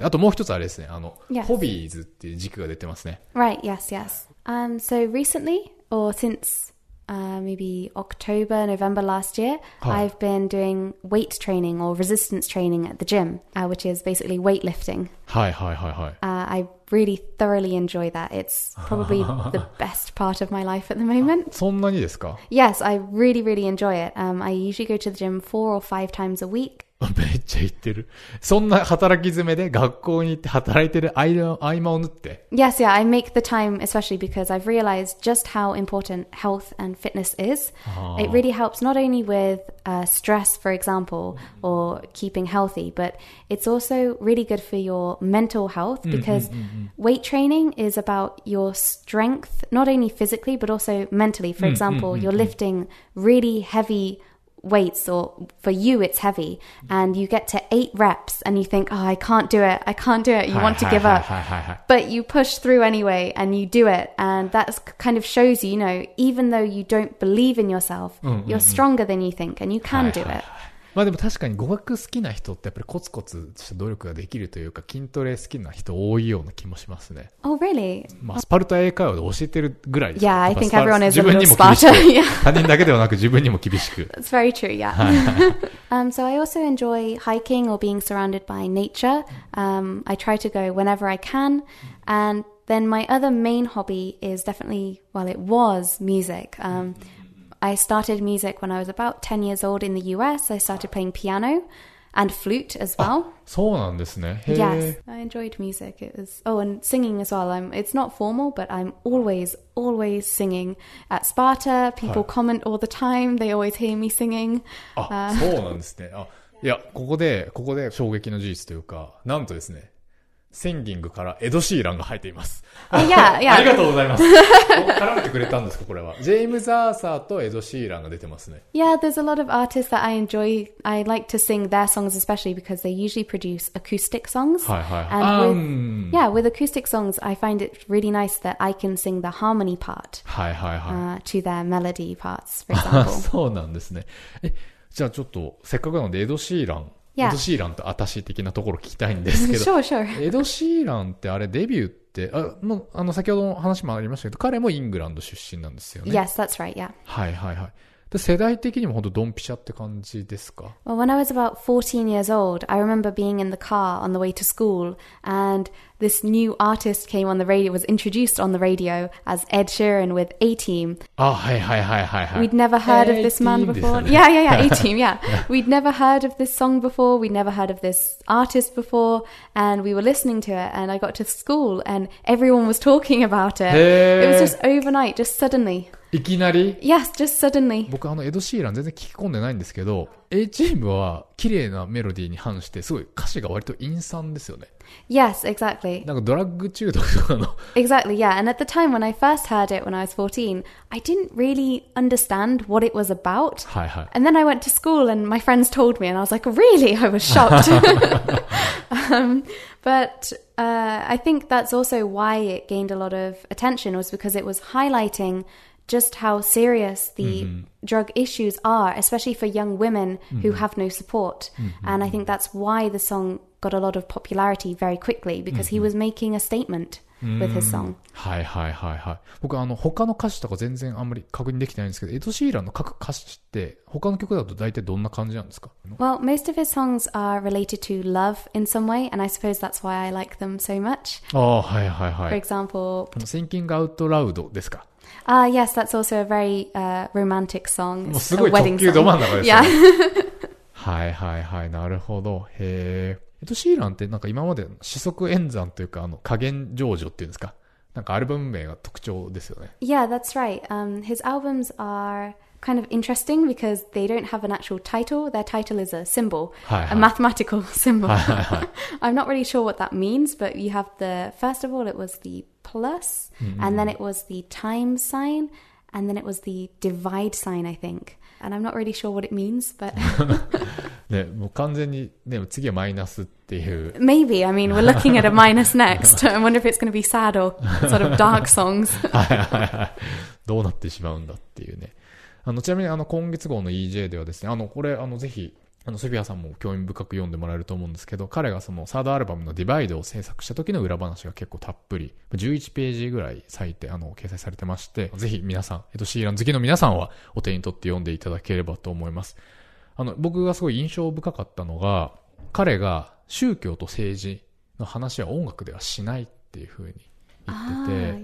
[0.00, 1.42] あともう一つあれですね、あの、 Yes.
[1.42, 3.20] ホビーズっていう軸が出てますね。
[3.34, 4.28] right, yes, yes.
[4.46, 6.71] Um, so recently, or since
[7.08, 10.02] uh, maybe October, November last year, Hi.
[10.02, 14.38] I've been doing weight training or resistance training at the gym, uh, which is basically
[14.38, 15.08] weightlifting.
[15.26, 16.12] はいはいはいはい。
[16.12, 18.30] Uh, I really thoroughly enjoy that.
[18.32, 21.52] It's probably the best part of my life at the moment.
[21.52, 24.12] そんなにですか Yes, I really, really enjoy it.
[24.14, 26.84] Um, I usually go to the gym four or five times a week.
[27.16, 28.08] めっちゃ言ってる。
[28.40, 32.46] そんな働き詰めで学校に行って働いてる間合間を縫って。
[32.50, 36.96] Yes, yeah, I make the time especially because I've realized just how important health and
[36.98, 37.72] fitness is.
[38.18, 43.16] It really helps not only with uh, stress, for example, or keeping healthy, but
[43.48, 46.50] it's also really good for your mental health because
[46.96, 51.52] weight training is about your strength, not only physically, but also mentally.
[51.52, 54.20] For example, you're lifting really heavy
[54.63, 58.87] weights or for you it's heavy and you get to eight reps and you think
[58.91, 59.83] oh i can't do it.
[59.85, 60.47] I can't do it.
[60.47, 61.87] You hi, want to hi, give hi, up.
[61.87, 65.73] but you push through anyway and you do it and that kind of shows you
[65.73, 69.07] you know even though you don't believe in yourself mm, mm you're mm, stronger mm.
[69.07, 70.43] than you think and you can do it.
[70.95, 77.29] まあでも確かに語学好きな人ってやっぱりコツコツした努力ができるというか筋トレ好きな人多いような気もしますね。
[77.43, 81.91] oh really まあスパルタ英会話で教えてるぐらいです Yeah, I think everyone is 自 a 分 little にも厳し Sparta.
[81.91, 84.03] く yeah, 他人だけではなく自分にも厳しく。
[84.13, 84.69] that's very true.
[84.69, 84.93] Yeah.
[85.89, 89.23] um, so I also enjoy hiking or being surrounded by nature.
[89.55, 91.63] Um, I try to go whenever I can,
[92.05, 96.55] and then my other main hobby is definitely well, it was music.
[96.59, 96.95] Um,
[97.62, 100.50] I started music when I was about ten years old in the US.
[100.50, 101.62] I started playing piano
[102.14, 103.24] and flute as well.
[103.46, 104.42] そうなんですね。
[104.46, 105.02] へ Yes, え。
[105.06, 106.04] I enjoyed music.
[106.04, 107.50] It was oh, and singing as well.
[107.50, 107.70] I'm.
[107.72, 110.76] It's not formal, but I'm always, always singing
[111.08, 111.92] at Sparta.
[111.96, 112.32] People Hi.
[112.32, 113.36] comment all the time.
[113.38, 114.62] They always hear me singing.
[114.96, 116.10] あ、 そうなんですね。
[116.14, 116.26] あ、
[116.62, 119.90] いや、ここで、ここで衝撃の事実というか、なんとですね、
[120.53, 122.63] センギングからエド・シーランが入っています。
[122.91, 123.51] Oh, yeah, yeah.
[123.55, 124.23] ありがとうございます。
[124.23, 124.27] お
[124.91, 126.15] 絡めてくれたんですか、これは。
[126.21, 128.61] ジェームズ・アーサーとエド・シーランが出てますね。
[128.73, 130.69] Yeah, there's a lot of artists that I enjoy.
[130.83, 134.71] I like to sing their songs especially because they usually produce acoustic songs.
[134.71, 135.23] はいはいはい。
[135.23, 136.11] And with- うん。
[136.13, 140.21] Yeah, with acoustic songs, I find it really nice that I can sing the harmony part
[140.25, 141.21] はいはいはい。
[141.21, 143.09] uh, to their melody parts, for あ example.
[143.31, 144.05] そうなんですね。
[144.43, 144.53] え、
[144.91, 150.21] じゃあちょっと、せっかくなので、エド・シーラン.エド・シーランとアタシ的なところ聞きたいんですけど、 sure, sure.
[150.21, 156.11] エド・シーランってあれデビューって、あ、の、あの、先ほどの話もありましたけど、彼もイングランド出身なんですよね。
[156.11, 156.91] Yes, that's right, yeah.
[157.05, 157.73] はいはいはい。
[158.12, 164.14] で、世代的にも本当ドンピシャって感じですか Well, when I was about 14 years old, I remember being in the car on
[164.14, 168.52] the way to school, and this new artist came on the radio, was introduced on
[168.52, 170.96] the radio as Ed Sheeran with A Team.
[171.16, 172.48] あ、はいはいはいはいはい。
[172.48, 173.74] We'd never heard of this man A-Team before.
[173.74, 175.18] ですよね Yeah, yeah, yeah, A Team, yeah.
[175.50, 177.18] We'd never heard of this song before.
[177.18, 179.24] We'd never heard of this artist before.
[179.54, 183.22] And we were listening to it, and I got to school, and everyone was talking
[183.22, 183.74] about it.
[183.74, 185.90] It was just overnight, just suddenly.
[186.12, 187.90] いきなり Yes, just suddenly.
[187.90, 194.68] 僕あのエド・シーラン全然聞き込んでないんですけど、A チームは綺麗なメロディーに反して、すごい歌詞が割と陰惨ですよね。
[195.10, 196.06] Yes, exactly.
[196.06, 198.38] なんかドラッグ中毒とかの、 Exactly, yeah.
[198.38, 201.30] And at the time when I first heard it when I was 14, I didn't
[201.34, 203.66] really understand what it was about.
[203.68, 204.08] はいはい。
[204.14, 206.48] And then I went to school and my friends told me, and I was like,
[206.48, 206.96] really?
[206.96, 207.68] I was shocked.
[208.90, 209.44] um,
[209.82, 214.34] but uh, I think that's also why it gained a lot of attention, was because
[214.34, 215.44] it was highlighting
[215.86, 221.50] just how serious the drug issues are, especially for young women who have no support.
[221.82, 225.68] And I think that's why the song got a lot of popularity very quickly, because
[225.68, 227.96] he was making a statement with his song.
[228.12, 229.20] はいはいはいはい。
[229.40, 239.58] 僕あの他の歌詞とか全然あんまり確認できてないんですけど、エド・シーランの各歌詞って他の曲だと大体どんな感じなんですか Well, most of his songs are related to love in some way, and I suppose
[239.60, 241.22] that's why I like them so much.
[241.32, 242.40] ああ、はいはいは For い。
[242.40, 244.84] example, あの Thinking Out Loud ですか
[245.25, 248.07] Ah, yes, that's also a very uh, romantic song.
[248.07, 249.05] It's もうすご a い直 wedding 球ど song.
[249.05, 249.53] 真ん中ですね。
[249.53, 250.33] yeah.
[250.73, 252.47] はいはいはい、なるほど。
[252.59, 253.23] へえ。
[253.43, 257.53] エド・シーランってなんか今まで四則演算というか、あの、加減乗除っていうんですか。
[257.93, 259.71] なんかアルバム名が特徴ですよね。
[259.81, 260.61] yeah, that's right.
[260.69, 265.29] Um, his albums are kind of interesting because they don't have an actual title.
[265.29, 266.95] Their title is a symbol, Hi, hi.
[266.95, 268.07] a mathematical symbol.
[268.09, 268.67] Hi, hi, hi.
[269.01, 271.95] I'm not really sure what that means, but you have the, first of all, it
[271.95, 275.50] was the plus, and then it was the times sign,
[275.92, 278.18] and then it was the divide sign, I think.
[278.40, 279.94] And I'm not really sure what it means, but
[281.10, 283.94] ね、もう完全にね、次はマイナスっていう。
[283.98, 284.46] maybe.
[284.46, 286.28] I mean, we're looking at a minus next.
[286.28, 287.56] I wonder if it's going to be sad or
[287.88, 288.90] sort of dark songs.
[289.08, 289.92] はいはいはい。
[290.46, 291.94] どうなってしまうんだっていうね。
[292.44, 295.54] あの、ちなみにあの、今月号の EJ ではですね、あの、これ、あの、ぜひ、
[295.85, 309.35] あの、ソフィアさんも興味深く読んでもらえると思うんですけど、彼がそのサードアルバムのディバイドを制作した時の裏話が結構たっぷり、11ページぐらい割いて、あの、掲載されてまして、ぜひ皆さん、えっと、シーラン好きの皆さんはお手に取って読んでいただければと思います。
[309.95, 312.13] あの、僕がすごい印象深かったのが、
[312.53, 314.43] 彼が宗教と政治
[314.79, 316.93] の話は音楽ではしないっていう風に
[317.45, 318.19] 言 Ah, ってて.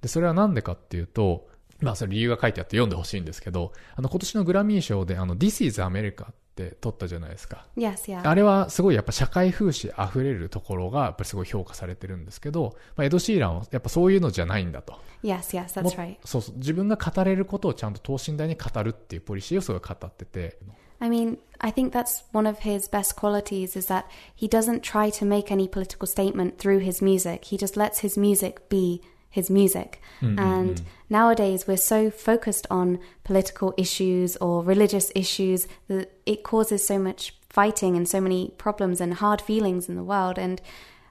[0.00, 1.46] で、それはなんでかっていうと、
[1.80, 6.26] まあ、それ理由が書いてあって読んでほしいんですけど、あの、今年のグラミー賞で、あの、This is America
[6.60, 7.66] って撮ったじゃないですか。
[7.76, 8.28] Yes, yeah.
[8.28, 14.98] あれはすごいやっぱ社会風刺溢れるところが、やっぱりすごい評価されてるんですけど、まあ、エド・シーランはやっぱそういうのじゃないんだと。
[15.22, 16.16] Yes, yes, も that's right.
[16.24, 16.56] そうそう。
[16.56, 20.58] 自分が語れることをちゃんと等身大に語るっていうポリシーをすごい語ってて、
[21.02, 25.24] I mean, I think that's one of his best qualities is that he doesn't try to
[25.24, 27.46] make any political statement through his music.
[27.46, 30.00] He just lets his music be his music.
[30.20, 30.38] Hmm, hmm, hmm.
[30.40, 36.98] And nowadays we're so focused on political issues or religious issues that it causes so
[36.98, 40.38] much fighting and so many problems and hard feelings in the world.
[40.38, 40.60] And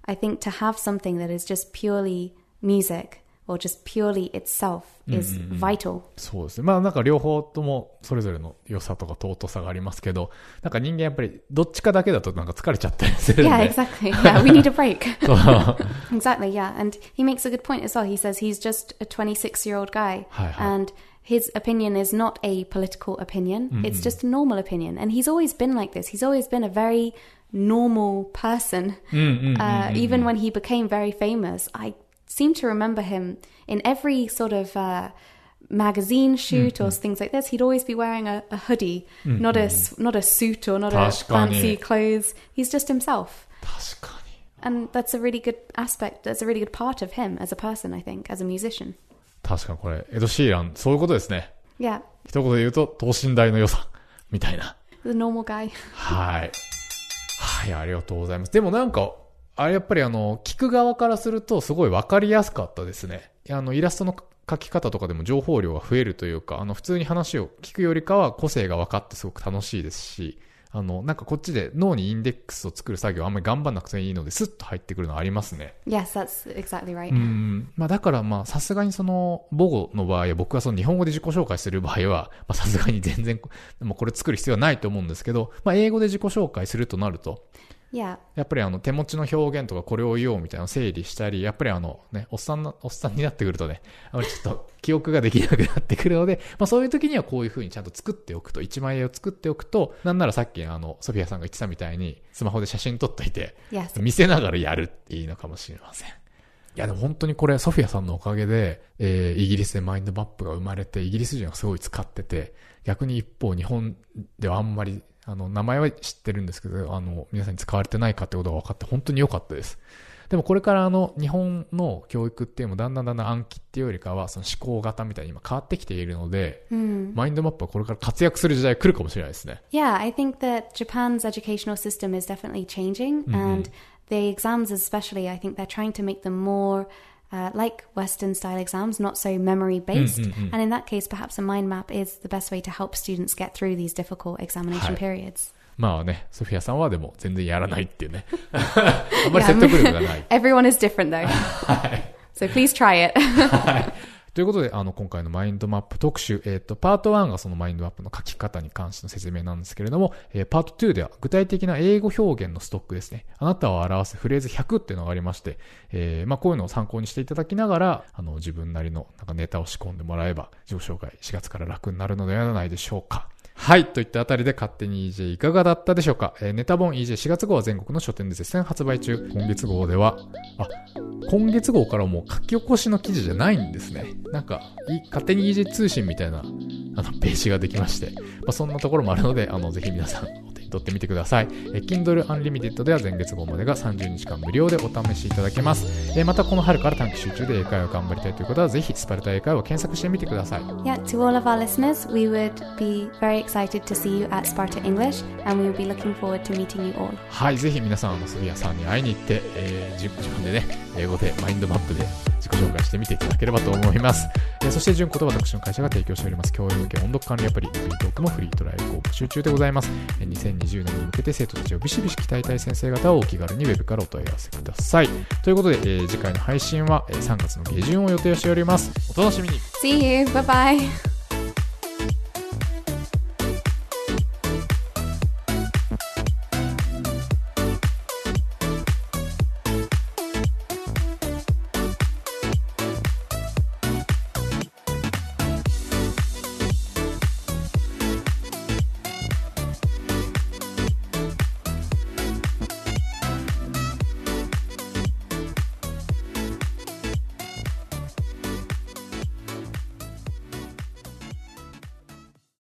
[0.06, 5.39] I think to have something that is just purely music or just purely itself is
[5.51, 6.03] vital.
[6.17, 6.65] そうですね。
[6.65, 10.31] まあなんか両方ともそれぞれの良さとか尊さがありますけど、
[10.63, 13.51] なんか人間やっぱりどっちかだけだとなんか疲れちゃったりするんで。
[13.51, 14.13] Yeah, exactly.
[14.13, 15.05] Yeah, we need a break.
[15.27, 15.37] そう
[16.17, 16.75] Exactly, yeah.
[16.81, 18.07] And he makes a good point as well.
[18.07, 20.27] He says he's just a 26 year old guy.
[20.31, 20.65] Hi, hi.
[20.65, 24.99] And his opinion is not a political opinion, it's just a normal opinion.
[24.99, 26.09] And he's always been like this.
[26.09, 27.15] He's always been a very
[27.51, 28.97] normal person.
[29.13, 31.95] uh, even when he became very famous, I
[32.29, 34.77] seem to remember him in every sort of.
[34.77, 35.11] Uh,
[35.71, 39.63] magazine shoot or things like this he'd always be wearing a, a hoodie not a
[39.63, 41.55] s- not a suit or not a 確かに。
[41.55, 44.25] fancy clothes he's just himself 確かに。
[44.65, 46.23] and that's a really good aspect.
[46.25, 48.95] That's a really good part of him as a person, I think, as a musician.
[49.43, 51.51] 確かにこれ、エド・シーラン、そういうことですね。
[51.79, 53.87] Yeah, 一言で言うと、等身大の良さ、
[54.31, 54.77] みたいな。
[55.05, 55.71] the normal guy.
[55.95, 56.53] はい。
[57.39, 58.53] はい、ありがとうございます。
[58.53, 59.13] でもなんか、
[59.62, 63.30] あれやっぱりあの、聞く側からするとすごいわかりやすかったですね。
[63.50, 64.16] あの、イラストの
[64.50, 70.40] 書き方とかでも情報量が増えるというか、あの、普通に話を聞くよりかは個性が分かってすごく楽しいですし、
[70.72, 75.74] あの、なんかこっちで脳にインデックスを作る作業あんまり頑張んなくていいので、スッと入ってくるのありますね。
[75.86, 77.12] Yes, that's exactly right.
[77.12, 77.70] うん。
[77.76, 83.42] まあだからまあさすがにその母語の場合は僕はその日本語で自己紹介する場合は、まあさすがに全然、
[83.82, 87.44] もうこれ作る必要はないと思うんですけど、まあ英語で自己紹介するとなると.
[88.36, 93.82] やっぱりあの手持ちの表現とかこれを言おうみたいなのを整理したり、やっぱりあのね、おっさんな、おっさんになってくるとね、
[94.12, 103.56] あまりちょっと 記憶ができなくなってくるので、まあそういう時にはこういう風にちゃんと作っておくと、一枚絵を作っておくと、なんならさっきあの、ソフィアさんが言ってたみたいに、スマホで写真撮っといて.
[104.02, 106.10] 見せながらやるっていいのかもしれません。
[106.10, 106.12] い
[106.76, 113.98] やでも本当にこれソフィアさんのおかげで、えーイギリスでマインドマップが生まれて、イギリス人がすごい使ってて、逆に一方日本
[114.38, 119.78] ではあんまり、あの、名前は知ってるんですけど、あの、皆さんに使われてないかってことが分かって本当に良かったです。
[120.30, 127.16] でもこれからあの、日本の教育っていうのもだんだんだんだん暗記っていうよりかは、その思考型みたいに今変わってきているので、Hmm.
[127.16, 129.62] マインドマップはこれから活躍する時代来るかもしれないですね。
[129.72, 133.70] Yeah, I think that Japan's educational system is definitely changing, and
[134.10, 136.88] the exams, especially, I think they're trying to make them more
[137.33, 140.21] uh, like Western style exams, not so memory based.
[140.53, 143.35] And in that case, perhaps a mind map is the best way to help students
[143.35, 144.99] get through these difficult examination Hi.
[144.99, 145.53] periods.
[145.77, 148.25] まあね、ソフィアさんはでも全然やらないっていうね。
[148.53, 150.25] あんまり説得力がない。
[150.31, 151.27] Everyone is different though.
[152.33, 153.15] so please try it.
[154.40, 163.26] ということで、あの、今回のマインドマップ特集、えっ、と、パート1がそのマインドマップの書き方に関しての説明なんですけれども、えーパート2では具体的な英語表現のストックですね。
[163.38, 165.58] あなたを表すフレーズ100っていうのがありまして、
[165.92, 173.28] えーまあ、こういうのを参考にしていただきながら、あの、自分なりのなんかネタを仕込んでもらえば、自己紹介4月から楽になるのではないでしょうか。
[173.62, 173.86] はい。
[173.86, 179.30] といったあたりで勝手に EJ いかがだったでしょうか、えーネタ本 EJ4 月号は全国の書店で絶賛発売中。
[179.34, 180.18] 今月号では、
[180.58, 180.68] あ、
[181.30, 184.14] 今月号からもう書き起こしの記事じゃないんですね。
[184.32, 191.48] なんか、い勝手に EJ 通信みたいな、あの、ページができまして、まあ、そんなところもあるので、あの、ぜひ皆さん、お手取ってみてください。
[191.74, 195.86] えー Kindle Unlimited では前月号までが30日間無料でお試しいただけます。
[196.18, 200.62] えーまたこの春から短期集中で英会話を頑張りたいという方は、ぜひスパルタ英会話を検索してみてください。
[200.84, 204.80] yeah, to all of our listeners, we would be very excited to see you at Sparta
[204.84, 207.10] English, and we will be looking forward to meeting you all.
[207.30, 210.66] はい、ぜひ皆さん、杉谷さんに会いに行って、えー自自分でね、
[210.98, 212.06] 英語でマインドマップで
[212.40, 214.28] 自己紹介してみていただければと思います。
[214.64, 219.90] えそして、純子と私の会社が提供しております、教養向け音読管理アプリ、フリートークもフリートライブを募集中でございます。
[220.20, 225.10] え2020年に向けて生徒たちをビシビシ鍛えたい先生方をお気軽にウェブからお問い合わせください。
[225.44, 228.92] ということで、えー次回の配信は3月の下旬を予定しております。
[229.16, 230.26] お楽しみに See you.
[230.26, 231.19] Bye bye.